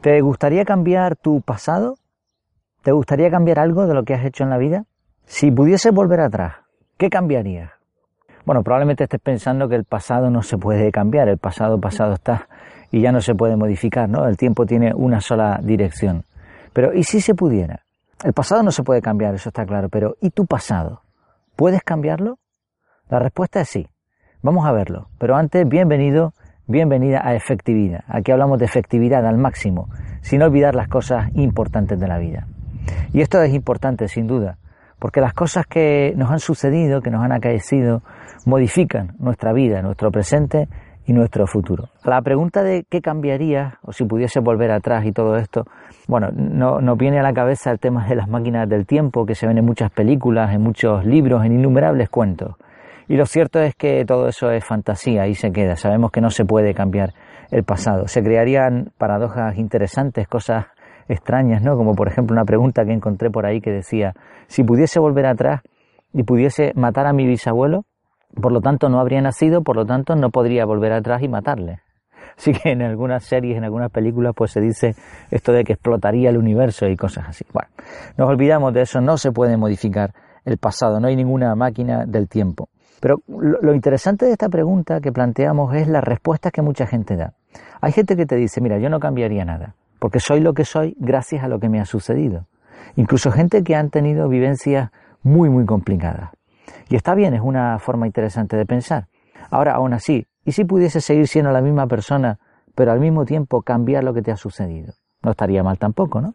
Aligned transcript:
¿Te 0.00 0.22
gustaría 0.22 0.64
cambiar 0.64 1.14
tu 1.16 1.42
pasado? 1.42 1.96
¿Te 2.82 2.90
gustaría 2.90 3.30
cambiar 3.30 3.58
algo 3.58 3.86
de 3.86 3.92
lo 3.92 4.02
que 4.02 4.14
has 4.14 4.24
hecho 4.24 4.44
en 4.44 4.50
la 4.50 4.56
vida? 4.56 4.86
Si 5.26 5.50
pudieses 5.50 5.92
volver 5.92 6.20
atrás, 6.20 6.54
¿qué 6.96 7.10
cambiarías? 7.10 7.70
Bueno, 8.46 8.62
probablemente 8.62 9.04
estés 9.04 9.20
pensando 9.20 9.68
que 9.68 9.74
el 9.74 9.84
pasado 9.84 10.30
no 10.30 10.42
se 10.42 10.56
puede 10.56 10.90
cambiar, 10.90 11.28
el 11.28 11.36
pasado 11.36 11.78
pasado 11.78 12.14
está 12.14 12.48
y 12.90 13.02
ya 13.02 13.12
no 13.12 13.20
se 13.20 13.34
puede 13.34 13.56
modificar, 13.56 14.08
¿no? 14.08 14.26
El 14.26 14.38
tiempo 14.38 14.64
tiene 14.64 14.94
una 14.94 15.20
sola 15.20 15.60
dirección. 15.62 16.24
Pero 16.72 16.94
¿y 16.94 17.04
si 17.04 17.20
se 17.20 17.34
pudiera? 17.34 17.84
El 18.24 18.32
pasado 18.32 18.62
no 18.62 18.70
se 18.70 18.82
puede 18.82 19.02
cambiar, 19.02 19.34
eso 19.34 19.50
está 19.50 19.66
claro, 19.66 19.90
pero 19.90 20.16
¿y 20.22 20.30
tu 20.30 20.46
pasado? 20.46 21.02
¿Puedes 21.56 21.82
cambiarlo? 21.82 22.38
La 23.10 23.18
respuesta 23.18 23.60
es 23.60 23.68
sí. 23.68 23.86
Vamos 24.40 24.64
a 24.64 24.72
verlo. 24.72 25.08
Pero 25.18 25.36
antes, 25.36 25.68
bienvenido, 25.68 26.32
bienvenida 26.70 27.20
a 27.24 27.34
efectividad. 27.34 28.04
Aquí 28.06 28.30
hablamos 28.30 28.60
de 28.60 28.64
efectividad 28.64 29.26
al 29.26 29.36
máximo, 29.38 29.88
sin 30.20 30.40
olvidar 30.40 30.76
las 30.76 30.86
cosas 30.86 31.28
importantes 31.34 31.98
de 31.98 32.06
la 32.06 32.18
vida. 32.18 32.46
Y 33.12 33.22
esto 33.22 33.42
es 33.42 33.52
importante, 33.52 34.06
sin 34.06 34.28
duda, 34.28 34.56
porque 35.00 35.20
las 35.20 35.34
cosas 35.34 35.66
que 35.66 36.14
nos 36.16 36.30
han 36.30 36.38
sucedido, 36.38 37.02
que 37.02 37.10
nos 37.10 37.24
han 37.24 37.32
acaecido, 37.32 38.02
modifican 38.46 39.16
nuestra 39.18 39.52
vida, 39.52 39.82
nuestro 39.82 40.12
presente 40.12 40.68
y 41.06 41.12
nuestro 41.12 41.48
futuro. 41.48 41.88
La 42.04 42.22
pregunta 42.22 42.62
de 42.62 42.84
qué 42.88 43.00
cambiaría 43.00 43.80
o 43.82 43.92
si 43.92 44.04
pudiese 44.04 44.38
volver 44.38 44.70
atrás 44.70 45.04
y 45.06 45.12
todo 45.12 45.36
esto, 45.38 45.64
bueno, 46.06 46.28
no, 46.32 46.80
nos 46.80 46.96
viene 46.96 47.18
a 47.18 47.22
la 47.24 47.32
cabeza 47.32 47.72
el 47.72 47.80
tema 47.80 48.06
de 48.06 48.14
las 48.14 48.28
máquinas 48.28 48.68
del 48.68 48.86
tiempo 48.86 49.26
que 49.26 49.34
se 49.34 49.48
ven 49.48 49.58
en 49.58 49.64
muchas 49.64 49.90
películas, 49.90 50.54
en 50.54 50.62
muchos 50.62 51.04
libros, 51.04 51.44
en 51.44 51.52
innumerables 51.54 52.08
cuentos. 52.10 52.54
Y 53.10 53.16
lo 53.16 53.26
cierto 53.26 53.58
es 53.60 53.74
que 53.74 54.04
todo 54.04 54.28
eso 54.28 54.52
es 54.52 54.64
fantasía 54.64 55.26
y 55.26 55.34
se 55.34 55.50
queda. 55.50 55.74
Sabemos 55.74 56.12
que 56.12 56.20
no 56.20 56.30
se 56.30 56.44
puede 56.44 56.74
cambiar 56.74 57.12
el 57.50 57.64
pasado. 57.64 58.06
Se 58.06 58.22
crearían 58.22 58.92
paradojas 58.98 59.58
interesantes, 59.58 60.28
cosas 60.28 60.66
extrañas, 61.08 61.60
¿no? 61.60 61.76
Como 61.76 61.96
por 61.96 62.06
ejemplo 62.06 62.34
una 62.34 62.44
pregunta 62.44 62.84
que 62.84 62.92
encontré 62.92 63.28
por 63.28 63.46
ahí 63.46 63.60
que 63.60 63.72
decía, 63.72 64.14
si 64.46 64.62
pudiese 64.62 65.00
volver 65.00 65.26
atrás 65.26 65.62
y 66.12 66.22
pudiese 66.22 66.70
matar 66.76 67.08
a 67.08 67.12
mi 67.12 67.26
bisabuelo, 67.26 67.82
por 68.40 68.52
lo 68.52 68.60
tanto, 68.60 68.88
no 68.88 69.00
habría 69.00 69.20
nacido, 69.20 69.62
por 69.64 69.74
lo 69.74 69.84
tanto, 69.84 70.14
no 70.14 70.30
podría 70.30 70.64
volver 70.64 70.92
atrás 70.92 71.20
y 71.24 71.26
matarle. 71.26 71.80
Así 72.38 72.52
que 72.52 72.70
en 72.70 72.82
algunas 72.82 73.24
series, 73.24 73.56
en 73.56 73.64
algunas 73.64 73.90
películas, 73.90 74.34
pues 74.36 74.52
se 74.52 74.60
dice 74.60 74.94
esto 75.32 75.50
de 75.50 75.64
que 75.64 75.72
explotaría 75.72 76.30
el 76.30 76.38
universo 76.38 76.86
y 76.86 76.94
cosas 76.94 77.30
así. 77.30 77.44
Bueno, 77.52 77.70
nos 78.16 78.28
olvidamos 78.28 78.72
de 78.72 78.82
eso, 78.82 79.00
no 79.00 79.16
se 79.16 79.32
puede 79.32 79.56
modificar 79.56 80.14
el 80.44 80.58
pasado, 80.58 81.00
no 81.00 81.08
hay 81.08 81.16
ninguna 81.16 81.56
máquina 81.56 82.06
del 82.06 82.28
tiempo. 82.28 82.68
Pero 83.00 83.22
lo, 83.26 83.74
interesante 83.74 84.26
de 84.26 84.32
esta 84.32 84.48
pregunta 84.48 85.00
que 85.00 85.10
planteamos 85.10 85.74
es 85.74 85.88
la 85.88 86.02
respuesta 86.02 86.50
que 86.50 86.62
mucha 86.62 86.86
gente 86.86 87.16
da. 87.16 87.32
Hay 87.80 87.92
gente 87.92 88.14
que 88.14 88.26
te 88.26 88.36
dice, 88.36 88.60
mira, 88.60 88.78
yo 88.78 88.90
no 88.90 89.00
cambiaría 89.00 89.44
nada, 89.44 89.74
porque 89.98 90.20
soy 90.20 90.40
lo 90.40 90.52
que 90.52 90.66
soy 90.66 90.94
gracias 90.98 91.42
a 91.42 91.48
lo 91.48 91.58
que 91.58 91.70
me 91.70 91.80
ha 91.80 91.86
sucedido. 91.86 92.46
Incluso 92.96 93.32
gente 93.32 93.62
que 93.62 93.74
han 93.74 93.90
tenido 93.90 94.28
vivencias 94.28 94.90
muy, 95.22 95.48
muy 95.48 95.64
complicadas. 95.64 96.30
Y 96.88 96.96
está 96.96 97.14
bien, 97.14 97.34
es 97.34 97.40
una 97.40 97.78
forma 97.78 98.06
interesante 98.06 98.56
de 98.56 98.66
pensar. 98.66 99.06
Ahora, 99.50 99.74
aún 99.74 99.94
así, 99.94 100.26
¿y 100.44 100.52
si 100.52 100.64
pudiese 100.64 101.00
seguir 101.00 101.26
siendo 101.26 101.50
la 101.50 101.62
misma 101.62 101.86
persona, 101.86 102.38
pero 102.74 102.92
al 102.92 103.00
mismo 103.00 103.24
tiempo 103.24 103.62
cambiar 103.62 104.04
lo 104.04 104.12
que 104.12 104.22
te 104.22 104.30
ha 104.30 104.36
sucedido? 104.36 104.92
No 105.22 105.30
estaría 105.32 105.62
mal 105.62 105.78
tampoco, 105.78 106.20
¿no? 106.20 106.34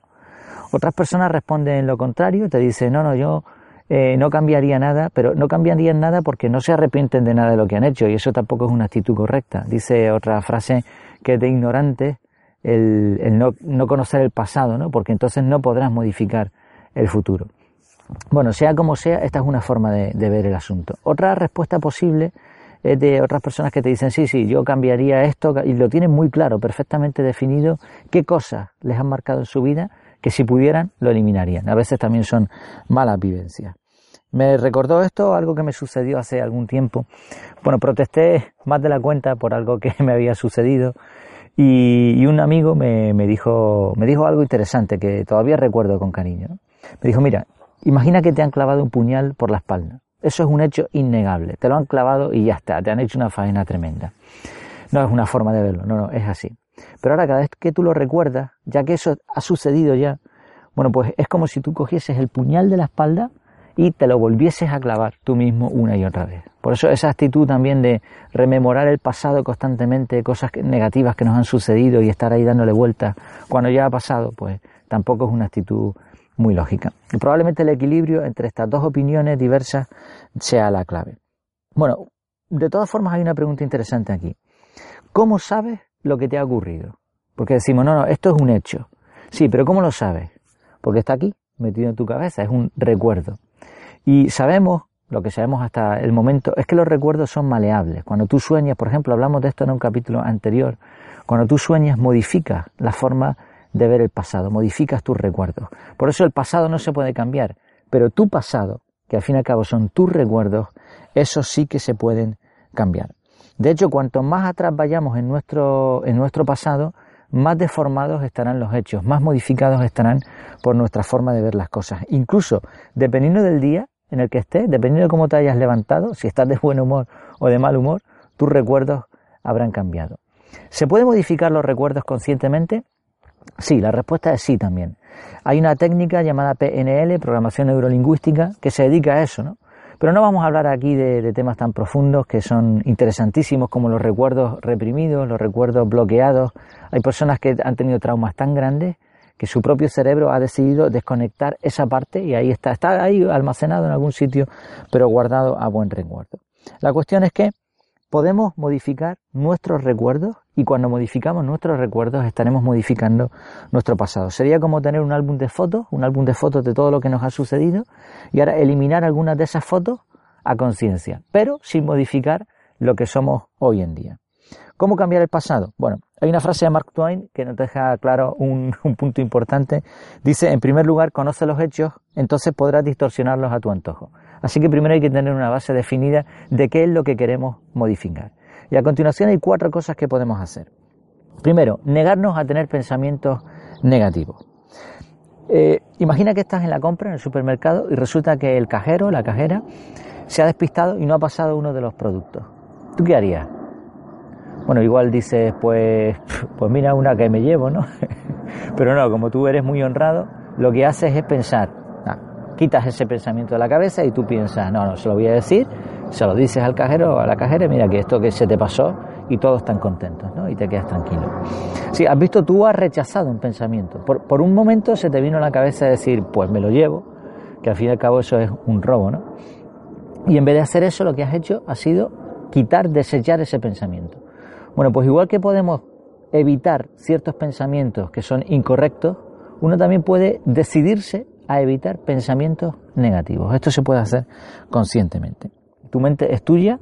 Otras 0.72 0.94
personas 0.94 1.32
responden 1.32 1.86
lo 1.88 1.98
contrario, 1.98 2.50
te 2.50 2.58
dicen, 2.58 2.94
no, 2.94 3.04
no, 3.04 3.16
yo 3.16 3.44
eh, 3.90 4.18
no 4.18 4.30
cambiaría 4.30 4.80
nada, 4.80 5.10
pero 5.14 5.36
no 5.36 5.48
cambiarían 5.48 6.00
nada 6.00 6.22
porque 6.22 6.50
no 6.50 6.60
se 6.60 6.74
arrepienten 6.74 7.24
de 7.24 7.34
nada 7.34 7.52
de 7.52 7.58
lo 7.58 7.68
que 7.68 7.76
han 7.76 7.84
hecho 7.84 8.08
y 8.08 8.16
eso 8.16 8.32
tampoco 8.32 8.66
es 8.66 8.72
una 8.72 8.86
actitud 8.86 9.16
correcta. 9.16 9.64
Dice 9.68 10.12
otra 10.12 10.42
frase 10.42 10.84
que 11.24 11.36
es 11.36 11.40
de 11.40 11.48
ignorante 11.50 12.18
el, 12.64 13.38
no, 13.38 13.54
no, 13.62 13.86
conocer 13.86 14.22
el 14.22 14.32
pasado, 14.32 14.78
¿no? 14.78 14.90
Porque 14.90 15.12
entonces 15.12 15.44
no 15.44 15.60
podrás 15.62 15.92
modificar 15.92 16.52
el 16.96 17.08
futuro. 17.08 17.48
Bueno, 18.32 18.54
sea 18.54 18.74
como 18.74 18.96
sea, 18.96 19.18
esta 19.20 19.40
es 19.40 19.46
una 19.46 19.62
forma 19.62 19.92
de, 19.92 20.30
ver 20.30 20.46
el 20.46 20.56
asunto. 20.56 20.96
Otra 21.04 21.36
respuesta 21.36 21.80
posible 21.80 22.32
es 22.84 23.00
de 23.00 23.22
otras 23.22 23.42
personas 23.42 23.72
que 23.72 23.82
te 23.82 23.90
dicen, 23.90 24.12
sí, 24.12 24.28
sí, 24.28 24.48
yo 24.48 24.64
cambiaría 24.64 25.24
esto, 25.24 25.56
y 25.64 25.74
lo 25.74 25.90
tienen 25.90 26.12
muy 26.12 26.30
claro, 26.30 26.60
perfectamente 26.60 27.24
definido, 27.24 27.80
qué 28.12 28.24
cosas 28.24 28.70
les 28.82 29.00
han 29.00 29.08
marcado 29.08 29.40
en 29.40 29.46
su 29.46 29.62
vida, 29.62 29.90
que 30.22 30.32
si 30.32 30.44
pudieran 30.44 30.92
lo 31.00 31.12
eliminarían. 31.12 31.68
A 31.70 31.76
veces 31.76 32.00
también 32.00 32.24
son 32.24 32.50
malas 32.88 33.20
vivencias. 33.20 33.76
Me 34.32 34.58
recordó 34.58 35.02
esto 35.02 35.34
algo 35.34 35.56
que 35.56 35.64
me 35.64 35.72
sucedió 35.72 36.18
hace 36.18 36.42
algún 36.42 36.68
tiempo. 36.68 37.06
Bueno, 37.64 37.80
protesté 37.80 38.54
más 38.66 38.82
de 38.82 38.90
la 38.90 39.00
cuenta 39.00 39.36
por 39.36 39.54
algo 39.54 39.80
que 39.80 39.94
me 40.04 40.14
había 40.14 40.36
sucedido 40.36 40.94
y, 41.58 42.26
un 42.26 42.40
amigo 42.42 42.76
me, 42.76 43.14
dijo, 43.28 43.94
me 43.96 44.06
dijo 44.06 44.26
algo 44.26 44.42
interesante 44.42 45.00
que 45.00 45.24
todavía 45.24 45.56
recuerdo 45.56 46.00
con 46.00 46.12
cariño. 46.12 46.58
Me 47.02 47.08
dijo, 47.08 47.22
mira, 47.22 47.48
Imagina 47.86 48.22
que 48.22 48.34
te 48.34 48.42
han 48.42 48.50
clavado 48.50 48.82
un 48.82 48.90
puñal 48.90 49.36
por 49.36 49.52
la 49.52 49.58
espalda. 49.58 50.00
Eso 50.22 50.44
es 50.44 50.50
un 50.50 50.60
hecho 50.62 50.88
innegable. 50.92 51.56
Te 51.58 51.70
lo 51.70 51.76
han 51.76 51.86
clavado 51.86 52.34
y 52.34 52.46
ya 52.46 52.56
está. 52.56 52.82
Te 52.82 52.90
han 52.90 53.00
hecho 53.00 53.20
una 53.20 53.30
faena 53.30 53.64
tremenda. 53.64 54.12
No 54.92 55.06
es 55.06 55.12
una 55.12 55.28
forma 55.28 55.54
de 55.54 55.62
verlo. 55.62 55.86
No, 55.86 55.96
no, 55.96 56.10
es 56.10 56.28
así. 56.28 56.50
Pero 57.02 57.14
ahora 57.14 57.28
cada 57.28 57.40
vez 57.40 57.50
que 57.60 57.72
tú 57.72 57.84
lo 57.84 57.94
recuerdas, 57.94 58.52
ya 58.66 58.84
que 58.84 58.94
eso 58.94 59.18
ha 59.28 59.42
sucedido 59.42 59.96
ya, 59.96 60.20
bueno, 60.76 60.92
pues 60.92 61.14
es 61.18 61.28
como 61.28 61.48
si 61.48 61.62
tú 61.62 61.74
cogieses 61.74 62.18
el 62.18 62.28
puñal 62.28 62.70
de 62.70 62.78
la 62.78 62.86
espalda 62.86 63.32
y 63.78 63.92
te 63.92 64.08
lo 64.08 64.18
volvieses 64.18 64.72
a 64.72 64.80
clavar 64.80 65.16
tú 65.24 65.36
mismo 65.36 65.68
una 65.70 65.98
y 65.98 66.06
otra 66.06 66.26
vez. 66.26 66.44
Por 66.62 66.74
eso 66.74 66.90
esa 66.90 67.10
actitud 67.10 67.46
también 67.46 67.82
de 67.82 68.02
rememorar 68.32 68.88
el 68.88 69.00
pasado 69.00 69.44
constantemente, 69.44 70.24
cosas 70.24 70.52
negativas 70.62 71.16
que 71.16 71.26
nos 71.26 71.38
han 71.38 71.44
sucedido 71.44 72.02
y 72.02 72.10
estar 72.10 72.34
ahí 72.34 72.44
dándole 72.44 72.72
vueltas 72.72 73.16
cuando 73.50 73.70
ya 73.70 73.86
ha 73.86 73.90
pasado, 73.90 74.32
pues 74.32 74.60
tampoco 74.88 75.26
es 75.26 75.32
una 75.32 75.46
actitud 75.46 75.94
muy 76.38 76.54
lógica. 76.54 76.92
Y 77.12 77.18
probablemente 77.18 77.64
el 77.64 77.70
equilibrio 77.70 78.24
entre 78.24 78.48
estas 78.48 78.70
dos 78.70 78.84
opiniones 78.84 79.38
diversas 79.38 79.88
sea 80.40 80.72
la 80.72 80.86
clave. 80.86 81.18
Bueno, 81.74 82.08
de 82.50 82.70
todas 82.70 82.90
formas 82.90 83.14
hay 83.14 83.22
una 83.22 83.34
pregunta 83.34 83.64
interesante 83.64 84.14
aquí. 84.14 84.36
¿Cómo 85.12 85.40
sabes 85.40 85.80
lo 86.06 86.18
que 86.18 86.28
te 86.28 86.38
ha 86.38 86.44
ocurrido? 86.44 87.00
Porque 87.36 87.56
decimos, 87.56 87.84
no, 87.84 87.96
no, 87.96 88.06
esto 88.06 88.34
es 88.34 88.42
un 88.42 88.50
hecho. 88.50 88.88
Sí, 89.32 89.50
pero 89.50 89.66
¿cómo 89.66 89.82
lo 89.82 89.92
sabes? 89.92 90.30
Porque 90.80 91.00
está 91.00 91.14
aquí, 91.14 91.34
metido 91.58 91.90
en 91.90 91.96
tu 91.96 92.06
cabeza, 92.06 92.44
es 92.44 92.50
un 92.50 92.72
recuerdo. 92.78 93.40
Y 94.06 94.30
sabemos, 94.30 94.84
lo 95.10 95.24
que 95.24 95.32
sabemos 95.32 95.64
hasta 95.64 96.00
el 96.00 96.14
momento, 96.14 96.54
es 96.58 96.68
que 96.68 96.76
los 96.76 96.88
recuerdos 96.88 97.32
son 97.32 97.48
maleables. 97.48 98.04
Cuando 98.04 98.28
tú 98.28 98.40
sueñas, 98.40 98.78
por 98.78 98.88
ejemplo, 98.88 99.14
hablamos 99.14 99.42
de 99.42 99.50
esto 99.50 99.64
en 99.64 99.72
un 99.72 99.80
capítulo 99.80 100.22
anterior, 100.22 100.78
cuando 101.26 101.48
tú 101.48 101.58
sueñas 101.58 101.98
modificas 101.98 102.68
la 102.78 102.92
forma 102.92 103.36
de 103.74 103.88
ver 103.88 104.02
el 104.02 104.10
pasado, 104.10 104.52
modificas 104.52 105.02
tus 105.02 105.18
recuerdos. 105.18 105.70
Por 105.98 106.10
eso 106.10 106.24
el 106.24 106.32
pasado 106.32 106.70
no 106.70 106.78
se 106.78 106.94
puede 106.94 107.14
cambiar, 107.14 107.56
pero 107.90 108.12
tu 108.12 108.30
pasado, 108.30 108.82
que 109.08 109.16
al 109.16 109.24
fin 109.24 109.36
y 109.36 109.40
al 109.40 109.44
cabo 109.44 109.64
son 109.64 109.90
tus 109.90 110.12
recuerdos, 110.12 110.68
esos 111.16 111.48
sí 111.48 111.66
que 111.66 111.80
se 111.80 111.96
pueden 111.96 112.38
cambiar. 112.76 113.10
De 113.58 113.72
hecho, 113.72 113.90
cuanto 113.90 114.22
más 114.22 114.48
atrás 114.48 114.76
vayamos 114.76 115.18
en 115.18 115.28
nuestro, 115.28 116.06
en 116.06 116.18
nuestro 116.18 116.44
pasado, 116.44 116.94
más 117.32 117.58
deformados 117.58 118.24
estarán 118.24 118.60
los 118.60 118.74
hechos, 118.74 119.04
más 119.04 119.22
modificados 119.22 119.82
estarán 119.84 120.20
por 120.62 120.76
nuestra 120.76 121.04
forma 121.04 121.34
de 121.34 121.42
ver 121.42 121.56
las 121.56 121.70
cosas. 121.70 122.04
Incluso, 122.10 122.62
dependiendo 122.94 123.42
del 123.42 123.60
día 123.60 123.88
en 124.10 124.20
el 124.20 124.30
que 124.30 124.40
estés, 124.40 124.70
dependiendo 124.70 125.04
de 125.04 125.10
cómo 125.10 125.28
te 125.28 125.38
hayas 125.38 125.58
levantado, 125.58 126.14
si 126.14 126.28
estás 126.28 126.48
de 126.48 126.58
buen 126.62 126.80
humor 126.80 127.08
o 127.40 127.48
de 127.48 127.60
mal 127.60 127.76
humor, 127.76 128.02
tus 128.38 128.50
recuerdos 128.50 129.06
habrán 129.44 129.72
cambiado. 129.72 130.18
¿Se 130.70 130.88
puede 130.88 131.06
modificar 131.06 131.52
los 131.52 131.64
recuerdos 131.64 132.04
conscientemente? 132.04 132.84
Sí, 133.58 133.80
la 133.80 133.92
respuesta 133.92 134.34
es 134.34 134.42
sí 134.42 134.58
también. 134.58 134.98
Hay 135.44 135.60
una 135.60 135.76
técnica 135.76 136.22
llamada 136.24 136.56
PNL, 136.56 137.20
programación 137.20 137.68
neurolingüística, 137.68 138.52
que 138.60 138.72
se 138.72 138.84
dedica 138.84 139.16
a 139.16 139.24
eso, 139.24 139.44
¿no? 139.44 139.58
Pero 140.00 140.14
no 140.14 140.22
vamos 140.22 140.44
a 140.44 140.48
hablar 140.48 140.68
aquí 140.68 140.96
de, 140.96 141.32
temas 141.34 141.58
tan 141.58 141.74
profundos 141.74 142.26
que 142.28 142.42
son 142.42 142.82
interesantísimos 142.86 143.70
como 143.70 143.90
los 143.90 144.02
recuerdos 144.02 144.60
reprimidos, 144.62 145.28
los 145.28 145.40
recuerdos 145.40 145.88
bloqueados. 145.88 146.52
Hay 146.92 147.02
personas 147.02 147.40
que 147.40 147.56
han 147.64 147.76
tenido 147.76 148.00
traumas 148.00 148.36
tan 148.36 148.54
grandes 148.54 148.98
que 149.38 149.48
su 149.48 149.62
propio 149.62 149.90
cerebro 149.90 150.32
ha 150.32 150.40
decidido 150.40 150.90
desconectar 150.90 151.58
esa 151.62 151.88
parte 151.88 152.24
y 152.24 152.36
ahí 152.36 152.52
está, 152.52 152.72
está 152.72 153.04
ahí 153.04 153.24
almacenado 153.24 153.86
en 153.86 153.92
algún 153.92 154.12
sitio, 154.12 154.46
pero 154.92 155.08
guardado 155.08 155.60
a 155.60 155.68
buen 155.68 155.90
recuerdo. 155.90 156.40
La 156.80 156.94
cuestión 156.94 157.24
es 157.24 157.32
que 157.32 157.50
podemos 158.16 158.58
modificar 158.58 159.18
nuestros 159.34 159.84
recuerdos 159.84 160.38
y 160.56 160.64
cuando 160.64 160.88
modificamos 160.88 161.44
nuestros 161.44 161.78
recuerdos 161.78 162.24
estaremos 162.24 162.64
modificando 162.64 163.30
nuestro 163.74 163.98
pasado. 163.98 164.32
Sería 164.32 164.58
como 164.58 164.82
tener 164.82 165.02
un 165.02 165.12
álbum 165.12 165.38
de 165.38 165.50
fotos, 165.50 165.86
un 165.92 166.06
álbum 166.06 166.24
de 166.24 166.34
fotos 166.34 166.64
de 166.64 166.74
todo 166.74 166.92
lo 166.92 167.02
que 167.02 167.10
nos 167.10 167.24
ha 167.24 167.30
sucedido 167.30 167.84
y 168.32 168.40
ahora 168.40 168.56
eliminar 168.56 169.04
algunas 169.04 169.38
de 169.38 169.44
esas 169.44 169.66
fotos 169.66 170.00
a 170.46 170.56
conciencia, 170.56 171.24
pero 171.34 171.60
sin 171.62 171.86
modificar 171.86 172.48
lo 172.80 172.96
que 172.96 173.06
somos 173.06 173.48
hoy 173.60 173.82
en 173.82 173.96
día. 173.96 174.18
¿Cómo 174.78 174.96
cambiar 174.96 175.22
el 175.22 175.28
pasado? 175.28 175.74
Bueno, 175.78 175.98
hay 176.22 176.30
una 176.30 176.40
frase 176.40 176.68
de 176.68 176.70
Mark 176.70 176.94
Twain 176.94 177.30
que 177.34 177.44
nos 177.44 177.58
deja 177.58 177.98
claro 177.98 178.34
un, 178.40 178.74
un, 178.86 178.96
punto 178.96 179.20
importante. 179.20 179.84
Dice, 180.24 180.54
en 180.54 180.62
primer 180.62 180.86
lugar, 180.86 181.12
conoce 181.12 181.46
los 181.46 181.60
hechos, 181.60 181.92
entonces 182.16 182.54
podrás 182.54 182.86
distorsionarlos 182.86 183.52
a 183.52 183.60
tu 183.60 183.72
antojo. 183.72 184.12
Así 184.46 184.60
que 184.60 184.70
primero 184.70 184.94
hay 184.94 185.02
que 185.02 185.10
tener 185.10 185.34
una 185.34 185.50
base 185.50 185.74
definida 185.74 186.24
de 186.52 186.70
qué 186.70 186.84
es 186.84 186.90
lo 186.90 187.04
que 187.04 187.16
queremos 187.16 187.58
modificar. 187.74 188.32
Y 188.70 188.76
a 188.76 188.84
continuación 188.84 189.30
hay 189.30 189.40
cuatro 189.40 189.72
cosas 189.72 189.96
que 189.96 190.08
podemos 190.08 190.40
hacer. 190.40 190.72
Primero, 191.42 191.80
negarnos 191.84 192.38
a 192.38 192.46
tener 192.46 192.68
pensamientos 192.68 193.44
negativo. 193.82 194.46
Eh, 195.50 195.80
imagina 195.98 196.36
que 196.36 196.42
estás 196.42 196.64
en 196.64 196.70
la 196.70 196.80
compra 196.80 197.08
en 197.10 197.14
el 197.14 197.20
supermercado 197.20 197.88
y 197.90 197.96
resulta 197.96 198.38
que 198.38 198.56
el 198.56 198.68
cajero, 198.68 199.10
la 199.10 199.24
cajera, 199.24 199.64
se 200.28 200.44
ha 200.44 200.46
despistado 200.46 201.00
y 201.00 201.08
no 201.08 201.16
ha 201.16 201.20
pasado 201.20 201.58
uno 201.58 201.74
de 201.74 201.82
los 201.82 201.96
productos. 201.96 202.44
¿Tú 202.96 203.04
qué 203.04 203.16
harías? 203.16 203.48
Bueno, 204.68 204.84
igual 204.84 205.10
dices, 205.10 205.56
pues, 205.60 206.16
pues 206.56 206.72
mira 206.72 206.94
una 206.94 207.16
que 207.16 207.32
me 207.32 207.42
llevo, 207.42 207.72
¿no? 207.72 207.84
Pero 208.78 208.94
no, 208.94 209.10
como 209.10 209.32
tú 209.32 209.48
eres 209.48 209.64
muy 209.64 209.82
honrado, 209.82 210.28
lo 210.60 210.72
que 210.72 210.86
haces 210.86 211.16
es 211.16 211.24
pensar, 211.24 211.84
quitas 212.56 212.86
ese 212.86 213.06
pensamiento 213.06 213.56
de 213.56 213.60
la 213.60 213.70
cabeza 213.70 214.04
y 214.04 214.12
tú 214.12 214.26
piensas, 214.26 214.72
no, 214.72 214.86
no, 214.86 214.96
se 214.96 215.08
lo 215.10 215.16
voy 215.16 215.28
a 215.28 215.34
decir, 215.34 215.68
se 216.10 216.26
lo 216.26 216.34
dices 216.34 216.64
al 216.64 216.76
cajero 216.76 217.16
o 217.16 217.20
a 217.20 217.28
la 217.28 217.36
cajera, 217.36 217.68
mira 217.68 217.88
que 217.88 218.00
esto 218.00 218.20
que 218.20 218.32
se 218.32 218.48
te 218.48 218.58
pasó 218.58 218.94
y 219.30 219.38
todos 219.38 219.58
están 219.58 219.80
contentos, 219.80 220.34
¿no? 220.36 220.48
Y 220.50 220.56
te 220.56 220.68
quedas 220.68 220.88
tranquilo. 220.88 221.24
Sí, 221.92 222.06
has 222.06 222.18
visto, 222.18 222.44
tú 222.44 222.66
has 222.66 222.76
rechazado 222.76 223.30
un 223.30 223.40
pensamiento. 223.40 224.04
Por, 224.06 224.28
por 224.28 224.42
un 224.42 224.54
momento 224.54 224.96
se 224.96 225.10
te 225.10 225.20
vino 225.22 225.38
a 225.38 225.42
la 225.42 225.52
cabeza 225.52 225.88
decir, 225.88 226.24
pues 226.32 226.50
me 226.50 226.60
lo 226.60 226.70
llevo, 226.70 227.04
que 227.62 227.70
al 227.70 227.76
fin 227.76 227.88
y 227.88 227.92
al 227.92 227.98
cabo 227.98 228.20
eso 228.20 228.38
es 228.38 228.50
un 228.68 228.82
robo, 228.82 229.12
¿no? 229.12 229.36
Y 230.28 230.38
en 230.38 230.46
vez 230.46 230.56
de 230.56 230.62
hacer 230.62 230.84
eso, 230.84 231.04
lo 231.04 231.14
que 231.14 231.24
has 231.24 231.34
hecho 231.34 231.64
ha 231.68 231.76
sido 231.76 232.12
quitar, 232.52 232.90
desechar 232.90 233.42
ese 233.42 233.60
pensamiento. 233.60 234.18
Bueno, 234.76 234.92
pues 234.92 235.08
igual 235.08 235.28
que 235.28 235.40
podemos 235.40 235.82
evitar 236.32 236.90
ciertos 236.96 237.36
pensamientos 237.36 238.12
que 238.12 238.22
son 238.22 238.44
incorrectos, 238.48 239.18
uno 239.62 239.78
también 239.78 240.04
puede 240.04 240.42
decidirse 240.46 241.28
a 241.48 241.62
evitar 241.62 242.00
pensamientos 242.00 242.76
negativos. 242.96 243.54
Esto 243.54 243.72
se 243.72 243.82
puede 243.82 244.00
hacer 244.00 244.26
conscientemente. 244.70 245.52
Tu 245.90 246.00
mente 246.00 246.34
es 246.34 246.44
tuya, 246.44 246.80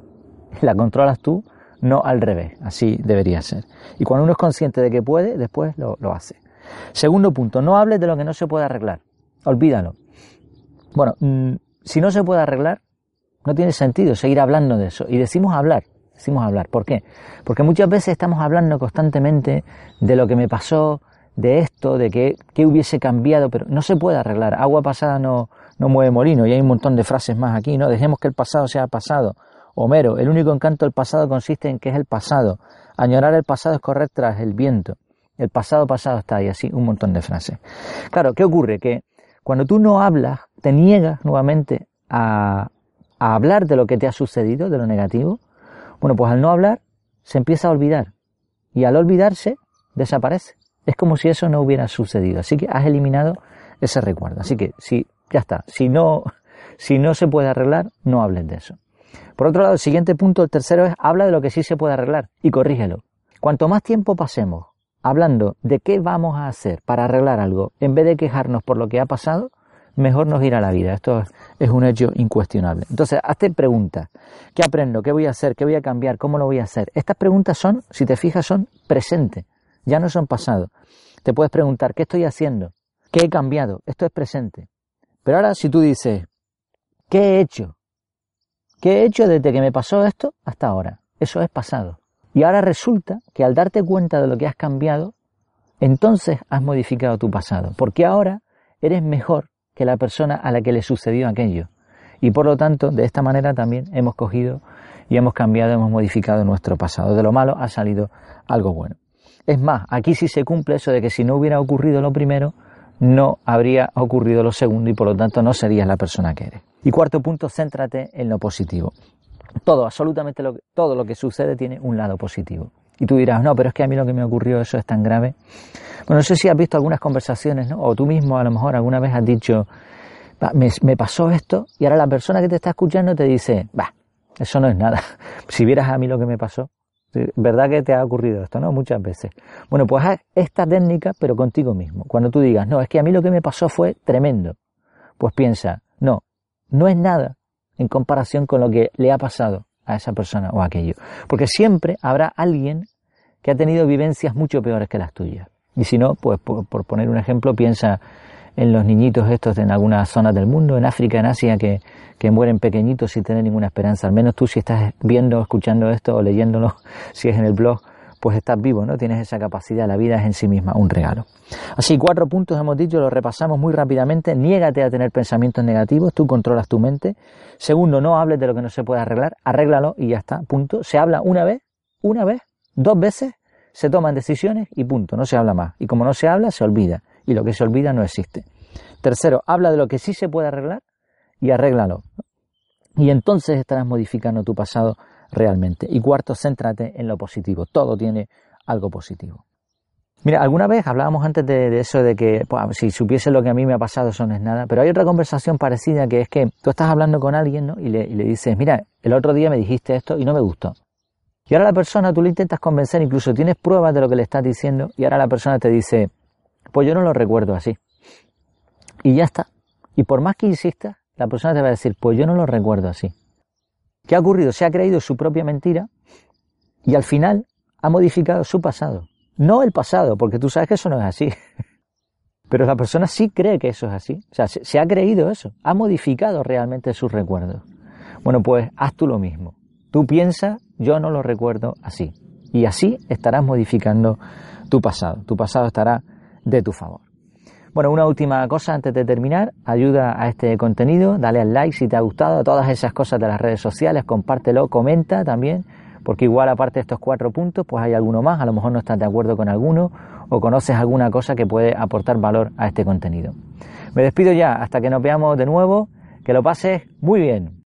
la 0.60 0.74
controlas 0.74 1.18
tú, 1.18 1.44
no 1.80 2.02
al 2.02 2.20
revés. 2.20 2.58
Así 2.62 2.98
debería 3.02 3.42
ser. 3.42 3.64
Y 3.98 4.04
cuando 4.04 4.24
uno 4.24 4.32
es 4.32 4.38
consciente 4.38 4.80
de 4.80 4.90
que 4.90 5.02
puede, 5.02 5.36
después 5.36 5.76
lo, 5.76 5.96
hace. 6.12 6.36
Segundo 6.92 7.32
punto, 7.32 7.60
no 7.60 7.76
hables 7.76 8.00
de 8.00 8.06
lo 8.06 8.16
que 8.16 8.24
no 8.24 8.32
se 8.32 8.46
puede 8.46 8.64
arreglar. 8.64 9.00
Olvídalo. 9.44 9.94
Bueno, 10.94 11.14
mm, 11.20 11.56
si 11.82 12.00
no 12.00 12.10
se 12.10 12.24
puede 12.24 12.40
arreglar, 12.40 12.80
no 13.44 13.54
tiene 13.54 13.72
sentido 13.72 14.14
seguir 14.14 14.40
hablando 14.40 14.78
de 14.78 14.86
eso. 14.86 15.04
Y 15.08 15.18
decimos 15.18 15.52
hablar, 15.54 15.84
decimos 16.14 16.42
hablar. 16.44 16.68
¿Por 16.68 16.86
qué? 16.86 17.04
Porque 17.44 17.62
muchas 17.62 17.88
veces 17.88 18.08
estamos 18.08 18.40
hablando 18.40 18.78
constantemente 18.78 19.64
de 20.00 20.16
lo 20.16 20.26
que 20.26 20.36
me 20.36 20.48
pasó, 20.48 21.02
de 21.36 21.58
esto, 21.58 21.98
de 21.98 22.10
que, 22.10 22.36
que 22.52 22.66
hubiese 22.66 22.98
cambiado, 22.98 23.50
pero 23.50 23.66
no 23.68 23.82
se 23.82 23.96
puede 23.96 24.18
arreglar. 24.18 24.54
Agua 24.54 24.82
pasada 24.82 25.18
no, 25.18 25.48
no 25.78 25.88
mueve 25.88 26.10
molino. 26.10 26.46
Y 26.46 26.52
hay 26.52 26.60
un 26.60 26.68
montón 26.68 26.96
de 26.96 27.04
frases 27.04 27.36
más 27.36 27.56
aquí, 27.56 27.76
¿no? 27.76 27.88
Dejemos 27.88 28.18
que 28.18 28.28
el 28.28 28.34
pasado 28.34 28.68
sea 28.68 28.86
pasado. 28.86 29.34
Homero, 29.74 30.18
el 30.18 30.28
único 30.28 30.52
encanto 30.52 30.86
del 30.86 30.92
pasado 30.92 31.28
consiste 31.28 31.68
en 31.68 31.78
que 31.78 31.90
es 31.90 31.96
el 31.96 32.04
pasado. 32.04 32.58
Añorar 32.96 33.34
el 33.34 33.42
pasado 33.42 33.74
es 33.74 33.80
correr 33.80 34.08
tras 34.08 34.38
el 34.40 34.54
viento. 34.54 34.94
El 35.36 35.48
pasado 35.48 35.86
pasado 35.86 36.18
está 36.18 36.36
ahí, 36.36 36.48
así, 36.48 36.70
un 36.72 36.84
montón 36.84 37.12
de 37.12 37.20
frases. 37.20 37.58
Claro, 38.12 38.34
¿qué 38.34 38.44
ocurre? 38.44 38.78
Que 38.78 39.02
cuando 39.42 39.64
tú 39.64 39.80
no 39.80 40.00
hablas, 40.00 40.40
te 40.62 40.72
niegas 40.72 41.24
nuevamente 41.24 41.88
a, 42.08 42.68
a 43.18 43.34
hablar 43.34 43.66
de 43.66 43.74
lo 43.74 43.86
que 43.86 43.98
te 43.98 44.06
ha 44.06 44.12
sucedido, 44.12 44.70
de 44.70 44.78
lo 44.78 44.86
negativo. 44.86 45.40
Bueno, 46.00 46.14
pues 46.14 46.30
al 46.30 46.40
no 46.40 46.50
hablar, 46.50 46.80
se 47.24 47.38
empieza 47.38 47.66
a 47.66 47.72
olvidar. 47.72 48.12
Y 48.72 48.84
al 48.84 48.94
olvidarse, 48.94 49.56
desaparece. 49.96 50.54
Es 50.86 50.96
como 50.96 51.16
si 51.16 51.28
eso 51.28 51.48
no 51.48 51.60
hubiera 51.60 51.88
sucedido. 51.88 52.40
Así 52.40 52.56
que 52.56 52.66
has 52.70 52.84
eliminado 52.86 53.34
ese 53.80 54.00
recuerdo. 54.00 54.40
Así 54.40 54.56
que 54.56 54.72
si, 54.78 55.06
ya 55.30 55.40
está. 55.40 55.64
Si 55.66 55.88
no, 55.88 56.24
si 56.76 56.98
no 56.98 57.14
se 57.14 57.26
puede 57.26 57.48
arreglar, 57.48 57.86
no 58.04 58.22
hables 58.22 58.46
de 58.46 58.56
eso. 58.56 58.76
Por 59.36 59.48
otro 59.48 59.62
lado, 59.62 59.74
el 59.74 59.80
siguiente 59.80 60.14
punto, 60.14 60.42
el 60.42 60.50
tercero 60.50 60.86
es 60.86 60.94
habla 60.98 61.26
de 61.26 61.32
lo 61.32 61.40
que 61.40 61.50
sí 61.50 61.62
se 61.62 61.76
puede 61.76 61.94
arreglar 61.94 62.28
y 62.42 62.50
corrígelo. 62.50 63.02
Cuanto 63.40 63.68
más 63.68 63.82
tiempo 63.82 64.14
pasemos 64.14 64.66
hablando 65.02 65.56
de 65.62 65.80
qué 65.80 66.00
vamos 66.00 66.36
a 66.36 66.48
hacer 66.48 66.80
para 66.84 67.04
arreglar 67.04 67.38
algo, 67.38 67.72
en 67.78 67.94
vez 67.94 68.06
de 68.06 68.16
quejarnos 68.16 68.62
por 68.62 68.78
lo 68.78 68.88
que 68.88 69.00
ha 69.00 69.06
pasado, 69.06 69.50
mejor 69.96 70.26
nos 70.26 70.42
irá 70.42 70.60
la 70.60 70.70
vida. 70.70 70.94
Esto 70.94 71.24
es 71.58 71.70
un 71.70 71.84
hecho 71.84 72.10
incuestionable. 72.14 72.86
Entonces, 72.88 73.20
hazte 73.22 73.50
preguntas. 73.50 74.08
¿Qué 74.54 74.62
aprendo? 74.64 75.02
¿Qué 75.02 75.12
voy 75.12 75.26
a 75.26 75.30
hacer? 75.30 75.54
¿Qué 75.54 75.64
voy 75.64 75.74
a 75.74 75.82
cambiar? 75.82 76.16
¿Cómo 76.16 76.38
lo 76.38 76.46
voy 76.46 76.58
a 76.58 76.64
hacer? 76.64 76.90
Estas 76.94 77.16
preguntas 77.16 77.58
son, 77.58 77.82
si 77.90 78.06
te 78.06 78.16
fijas, 78.16 78.46
son 78.46 78.66
presente. 78.86 79.44
Ya 79.84 79.98
no 79.98 80.08
son 80.08 80.26
pasado. 80.26 80.68
Te 81.22 81.32
puedes 81.32 81.50
preguntar, 81.50 81.94
¿qué 81.94 82.02
estoy 82.02 82.24
haciendo? 82.24 82.72
¿Qué 83.10 83.26
he 83.26 83.28
cambiado? 83.28 83.80
Esto 83.86 84.06
es 84.06 84.12
presente. 84.12 84.68
Pero 85.22 85.38
ahora, 85.38 85.54
si 85.54 85.68
tú 85.68 85.80
dices, 85.80 86.26
¿qué 87.08 87.18
he 87.18 87.40
hecho? 87.40 87.76
¿Qué 88.80 88.98
he 88.98 89.04
hecho 89.04 89.26
desde 89.26 89.52
que 89.52 89.60
me 89.60 89.72
pasó 89.72 90.04
esto 90.04 90.34
hasta 90.44 90.66
ahora? 90.66 91.00
Eso 91.18 91.40
es 91.40 91.48
pasado. 91.48 91.98
Y 92.34 92.42
ahora 92.42 92.60
resulta 92.60 93.20
que 93.32 93.44
al 93.44 93.54
darte 93.54 93.82
cuenta 93.82 94.20
de 94.20 94.26
lo 94.26 94.36
que 94.36 94.46
has 94.46 94.56
cambiado, 94.56 95.14
entonces 95.80 96.40
has 96.48 96.62
modificado 96.62 97.16
tu 97.16 97.30
pasado, 97.30 97.72
porque 97.76 98.04
ahora 98.04 98.42
eres 98.80 99.02
mejor 99.02 99.48
que 99.74 99.84
la 99.84 99.96
persona 99.96 100.34
a 100.34 100.50
la 100.50 100.60
que 100.60 100.72
le 100.72 100.82
sucedió 100.82 101.28
aquello. 101.28 101.68
Y 102.20 102.30
por 102.30 102.46
lo 102.46 102.56
tanto, 102.56 102.90
de 102.90 103.04
esta 103.04 103.22
manera 103.22 103.54
también 103.54 103.86
hemos 103.94 104.14
cogido 104.14 104.60
y 105.08 105.16
hemos 105.16 105.34
cambiado, 105.34 105.72
hemos 105.72 105.90
modificado 105.90 106.44
nuestro 106.44 106.76
pasado. 106.76 107.14
De 107.14 107.22
lo 107.22 107.32
malo 107.32 107.56
ha 107.58 107.68
salido 107.68 108.10
algo 108.48 108.72
bueno. 108.72 108.96
Es 109.46 109.60
más, 109.60 109.84
aquí 109.90 110.14
sí 110.14 110.28
se 110.28 110.44
cumple 110.44 110.76
eso 110.76 110.90
de 110.90 111.00
que 111.00 111.10
si 111.10 111.24
no 111.24 111.36
hubiera 111.36 111.60
ocurrido 111.60 112.00
lo 112.00 112.12
primero, 112.12 112.54
no 113.00 113.38
habría 113.44 113.90
ocurrido 113.94 114.42
lo 114.42 114.52
segundo 114.52 114.88
y 114.88 114.94
por 114.94 115.08
lo 115.08 115.16
tanto 115.16 115.42
no 115.42 115.52
serías 115.52 115.86
la 115.86 115.96
persona 115.96 116.34
que 116.34 116.44
eres. 116.44 116.62
Y 116.82 116.90
cuarto 116.90 117.20
punto, 117.20 117.48
céntrate 117.48 118.10
en 118.12 118.28
lo 118.28 118.38
positivo. 118.38 118.92
Todo, 119.62 119.84
absolutamente 119.84 120.42
lo, 120.42 120.56
todo 120.72 120.94
lo 120.94 121.04
que 121.04 121.14
sucede 121.14 121.56
tiene 121.56 121.78
un 121.80 121.96
lado 121.96 122.16
positivo. 122.16 122.70
Y 122.98 123.06
tú 123.06 123.16
dirás, 123.16 123.42
no, 123.42 123.54
pero 123.54 123.68
es 123.68 123.74
que 123.74 123.82
a 123.82 123.86
mí 123.86 123.96
lo 123.96 124.06
que 124.06 124.12
me 124.12 124.24
ocurrió 124.24 124.60
eso 124.60 124.78
es 124.78 124.86
tan 124.86 125.02
grave. 125.02 125.34
Bueno, 126.06 126.18
no 126.18 126.22
sé 126.22 126.36
si 126.36 126.48
has 126.48 126.56
visto 126.56 126.76
algunas 126.76 127.00
conversaciones, 127.00 127.68
¿no? 127.68 127.82
O 127.82 127.94
tú 127.94 128.06
mismo 128.06 128.38
a 128.38 128.44
lo 128.44 128.50
mejor 128.50 128.76
alguna 128.76 129.00
vez 129.00 129.12
has 129.14 129.24
dicho, 129.24 129.66
me, 130.54 130.68
me 130.82 130.96
pasó 130.96 131.30
esto, 131.30 131.66
y 131.78 131.84
ahora 131.84 131.96
la 131.96 132.06
persona 132.06 132.40
que 132.40 132.48
te 132.48 132.56
está 132.56 132.70
escuchando 132.70 133.14
te 133.14 133.24
dice, 133.24 133.68
va, 133.78 133.92
eso 134.38 134.60
no 134.60 134.68
es 134.68 134.76
nada. 134.76 135.00
Si 135.48 135.64
vieras 135.64 135.88
a 135.88 135.98
mí 135.98 136.06
lo 136.06 136.18
que 136.18 136.26
me 136.26 136.38
pasó, 136.38 136.70
¿verdad 137.36 137.68
que 137.68 137.82
te 137.82 137.94
ha 137.94 138.04
ocurrido 138.04 138.42
esto, 138.42 138.60
no? 138.60 138.72
Muchas 138.72 139.00
veces. 139.00 139.30
Bueno, 139.70 139.86
pues 139.86 140.04
haz 140.04 140.20
esta 140.34 140.66
técnica, 140.66 141.12
pero 141.18 141.36
contigo 141.36 141.74
mismo. 141.74 142.04
Cuando 142.04 142.30
tú 142.30 142.40
digas, 142.40 142.66
no, 142.66 142.80
es 142.80 142.88
que 142.88 142.98
a 142.98 143.02
mí 143.02 143.12
lo 143.12 143.22
que 143.22 143.30
me 143.30 143.42
pasó 143.42 143.68
fue 143.68 143.96
tremendo, 144.04 144.54
pues 145.18 145.34
piensa, 145.34 145.82
no, 146.00 146.22
no 146.70 146.88
es 146.88 146.96
nada 146.96 147.36
en 147.78 147.88
comparación 147.88 148.46
con 148.46 148.60
lo 148.60 148.70
que 148.70 148.90
le 148.96 149.12
ha 149.12 149.18
pasado 149.18 149.66
a 149.84 149.96
esa 149.96 150.12
persona 150.12 150.50
o 150.50 150.62
aquello. 150.62 150.94
Porque 151.28 151.46
siempre 151.46 151.96
habrá 152.02 152.26
alguien 152.26 152.84
que 153.42 153.50
ha 153.50 153.54
tenido 153.54 153.86
vivencias 153.86 154.34
mucho 154.34 154.62
peores 154.62 154.88
que 154.88 154.98
las 154.98 155.12
tuyas. 155.12 155.48
Y 155.76 155.84
si 155.84 155.98
no, 155.98 156.14
pues 156.14 156.38
por, 156.40 156.84
poner 156.84 157.08
un 157.08 157.18
ejemplo, 157.18 157.54
piensa 157.54 158.00
en 158.56 158.72
los 158.72 158.84
niñitos 158.84 159.30
estos 159.30 159.58
en 159.58 159.70
algunas 159.70 160.08
zonas 160.08 160.34
del 160.34 160.46
mundo, 160.46 160.76
en 160.76 160.84
África, 160.84 161.18
en 161.18 161.26
Asia, 161.26 161.56
que, 161.56 161.80
que 162.18 162.30
mueren 162.30 162.58
pequeñitos 162.58 163.12
sin 163.12 163.22
tener 163.22 163.42
ninguna 163.42 163.66
esperanza. 163.66 164.06
Al 164.06 164.12
menos 164.12 164.34
tú 164.34 164.46
si 164.46 164.60
estás 164.60 164.94
viendo, 165.00 165.40
escuchando 165.40 165.90
esto 165.90 166.16
o 166.16 166.22
leyéndolo, 166.22 166.76
si 167.12 167.28
es 167.28 167.36
en 167.36 167.44
el 167.44 167.52
blog, 167.52 167.80
pues 168.24 168.38
estás 168.38 168.58
vivo, 168.58 168.86
¿no? 168.86 168.96
Tienes 168.96 169.20
esa 169.20 169.38
capacidad, 169.38 169.86
la 169.86 169.98
vida 169.98 170.16
es 170.16 170.24
en 170.24 170.32
sí 170.32 170.48
misma 170.48 170.72
un 170.74 170.88
regalo. 170.88 171.26
Así, 171.76 171.98
cuatro 171.98 172.26
puntos 172.26 172.58
hemos 172.58 172.74
dicho, 172.74 172.98
los 172.98 173.12
repasamos 173.12 173.58
muy 173.58 173.74
rápidamente. 173.74 174.34
Niégate 174.34 174.82
a 174.82 174.88
tener 174.88 175.10
pensamientos 175.10 175.62
negativos, 175.62 176.14
tú 176.14 176.26
controlas 176.26 176.66
tu 176.66 176.78
mente. 176.78 177.16
Segundo, 177.58 178.00
no 178.00 178.18
hables 178.18 178.40
de 178.40 178.46
lo 178.46 178.54
que 178.54 178.62
no 178.62 178.70
se 178.70 178.82
puede 178.82 179.02
arreglar, 179.02 179.36
arréglalo 179.44 179.94
y 179.98 180.08
ya 180.08 180.18
está, 180.18 180.40
punto. 180.40 180.82
Se 180.82 180.96
habla 180.96 181.20
una 181.20 181.44
vez, 181.44 181.60
una 182.00 182.24
vez, 182.24 182.40
dos 182.74 182.98
veces, 182.98 183.34
se 183.72 183.90
toman 183.90 184.14
decisiones 184.14 184.68
y 184.70 184.84
punto, 184.84 185.18
no 185.18 185.26
se 185.26 185.36
habla 185.36 185.52
más. 185.52 185.74
Y 185.78 185.86
como 185.86 186.06
no 186.06 186.14
se 186.14 186.26
habla, 186.26 186.50
se 186.50 186.64
olvida. 186.64 187.02
Y 187.26 187.34
lo 187.34 187.44
que 187.44 187.52
se 187.52 187.64
olvida 187.64 187.92
no 187.92 188.02
existe. 188.02 188.44
Tercero, 189.00 189.42
habla 189.46 189.70
de 189.70 189.76
lo 189.76 189.86
que 189.86 189.98
sí 189.98 190.14
se 190.14 190.28
puede 190.28 190.48
arreglar 190.48 190.82
y 191.40 191.50
arréglalo. 191.50 192.02
Y 192.96 193.10
entonces 193.10 193.58
estarás 193.58 193.86
modificando 193.86 194.42
tu 194.42 194.54
pasado 194.54 194.96
realmente. 195.30 195.86
Y 195.90 196.00
cuarto, 196.00 196.34
céntrate 196.34 196.92
en 196.96 197.08
lo 197.08 197.16
positivo. 197.16 197.66
Todo 197.66 197.96
tiene 197.96 198.28
algo 198.66 198.88
positivo. 198.88 199.44
Mira, 200.22 200.40
alguna 200.40 200.66
vez 200.66 200.86
hablábamos 200.86 201.22
antes 201.22 201.44
de, 201.44 201.80
eso 201.80 202.02
de 202.02 202.16
que 202.16 202.44
pues, 202.48 202.78
si 202.78 202.90
supiese 202.90 203.30
lo 203.30 203.42
que 203.42 203.50
a 203.50 203.54
mí 203.54 203.66
me 203.66 203.74
ha 203.74 203.78
pasado, 203.78 204.08
eso 204.08 204.26
no 204.26 204.34
es 204.34 204.40
nada. 204.40 204.66
Pero 204.66 204.80
hay 204.80 204.88
otra 204.88 205.04
conversación 205.04 205.58
parecida 205.58 206.06
que 206.06 206.22
es 206.22 206.28
que 206.30 206.48
tú 206.62 206.70
estás 206.70 206.88
hablando 206.88 207.20
con 207.20 207.34
alguien 207.34 207.66
¿no? 207.66 207.78
y, 207.78 207.90
le, 207.90 208.04
y 208.04 208.14
le 208.14 208.24
dices, 208.24 208.56
mira, 208.56 208.84
el 209.02 209.12
otro 209.12 209.34
día 209.34 209.50
me 209.50 209.56
dijiste 209.58 209.94
esto 209.94 210.18
y 210.18 210.24
no 210.24 210.32
me 210.32 210.40
gustó. 210.40 210.72
Y 211.46 211.54
ahora 211.54 211.66
la 211.66 211.72
persona, 211.74 212.10
tú 212.10 212.22
le 212.22 212.30
intentas 212.30 212.58
convencer, 212.58 213.02
incluso 213.02 213.34
tienes 213.34 213.56
pruebas 213.56 213.92
de 213.92 214.00
lo 214.00 214.08
que 214.08 214.16
le 214.16 214.22
estás 214.22 214.42
diciendo, 214.42 214.88
y 214.96 215.04
ahora 215.04 215.18
la 215.18 215.28
persona 215.28 215.58
te 215.58 215.68
dice, 215.68 216.08
pues 216.74 216.88
yo 216.88 216.94
no 216.94 217.02
lo 217.02 217.12
recuerdo 217.12 217.54
así. 217.54 217.78
Y 219.04 219.14
ya 219.14 219.24
está. 219.24 219.46
Y 219.94 220.02
por 220.02 220.20
más 220.20 220.34
que 220.34 220.46
insistas, 220.46 220.96
la 221.14 221.28
persona 221.28 221.54
te 221.54 221.60
va 221.60 221.68
a 221.68 221.70
decir, 221.70 221.94
pues 222.00 222.18
yo 222.18 222.26
no 222.26 222.34
lo 222.34 222.46
recuerdo 222.46 222.88
así. 222.88 223.12
¿Qué 224.08 224.16
ha 224.16 224.18
ocurrido? 224.18 224.50
Se 224.50 224.64
ha 224.64 224.72
creído 224.72 225.00
su 225.00 225.16
propia 225.16 225.44
mentira 225.44 225.86
y 226.84 226.96
al 226.96 227.04
final 227.04 227.46
ha 227.80 227.88
modificado 227.90 228.42
su 228.42 228.60
pasado. 228.60 229.06
No 229.36 229.62
el 229.62 229.70
pasado, 229.70 230.16
porque 230.16 230.40
tú 230.40 230.50
sabes 230.50 230.68
que 230.68 230.74
eso 230.74 230.88
no 230.88 230.98
es 230.98 231.04
así. 231.04 231.28
Pero 232.48 232.66
la 232.66 232.74
persona 232.74 233.06
sí 233.06 233.30
cree 233.30 233.60
que 233.60 233.68
eso 233.68 233.86
es 233.86 233.92
así. 233.92 234.20
O 234.32 234.34
sea, 234.34 234.48
se, 234.48 234.78
ha 234.80 234.84
creído 234.84 235.30
eso. 235.30 235.52
Ha 235.62 235.74
modificado 235.74 236.42
realmente 236.42 236.92
sus 236.92 237.12
recuerdos. 237.12 237.62
Bueno, 238.24 238.42
pues 238.42 238.68
haz 238.76 238.94
tú 238.94 239.06
lo 239.06 239.20
mismo. 239.20 239.54
Tú 239.92 240.06
piensas, 240.06 240.60
yo 240.78 240.98
no 240.98 241.10
lo 241.10 241.22
recuerdo 241.22 241.74
así. 241.82 242.12
Y 242.52 242.64
así 242.64 242.98
estarás 243.08 243.44
modificando 243.44 244.18
tu 244.68 244.80
pasado. 244.80 245.22
Tu 245.24 245.36
pasado 245.36 245.66
estará 245.66 246.02
de 246.44 246.62
tu 246.62 246.72
favor. 246.72 247.00
Bueno, 247.74 247.90
una 247.90 248.06
última 248.06 248.46
cosa 248.46 248.72
antes 248.72 248.94
de 248.94 249.04
terminar, 249.04 249.52
ayuda 249.64 250.14
a 250.16 250.28
este 250.28 250.56
contenido, 250.56 251.18
dale 251.18 251.40
al 251.40 251.52
like 251.52 251.76
si 251.76 251.88
te 251.88 251.96
ha 251.96 252.00
gustado, 252.00 252.44
todas 252.44 252.68
esas 252.68 252.92
cosas 252.92 253.18
de 253.18 253.26
las 253.26 253.40
redes 253.40 253.60
sociales, 253.60 254.04
compártelo, 254.04 254.68
comenta 254.68 255.24
también, 255.24 255.64
porque 256.04 256.26
igual 256.26 256.48
aparte 256.48 256.74
de 256.74 256.82
estos 256.82 257.00
cuatro 257.00 257.32
puntos, 257.32 257.66
pues 257.66 257.84
hay 257.84 257.94
alguno 257.94 258.22
más, 258.22 258.40
a 258.40 258.46
lo 258.46 258.52
mejor 258.52 258.70
no 258.70 258.78
estás 258.78 258.96
de 258.98 259.04
acuerdo 259.04 259.36
con 259.36 259.48
alguno 259.48 259.90
o 260.28 260.40
conoces 260.40 260.76
alguna 260.76 261.10
cosa 261.10 261.34
que 261.34 261.46
puede 261.46 261.74
aportar 261.76 262.18
valor 262.18 262.52
a 262.56 262.68
este 262.68 262.84
contenido. 262.84 263.32
Me 263.94 264.02
despido 264.02 264.32
ya, 264.32 264.52
hasta 264.52 264.80
que 264.80 264.88
nos 264.88 265.02
veamos 265.02 265.36
de 265.36 265.46
nuevo, 265.46 265.88
que 266.24 266.32
lo 266.32 266.44
pases 266.44 266.82
muy 267.00 267.20
bien. 267.20 267.54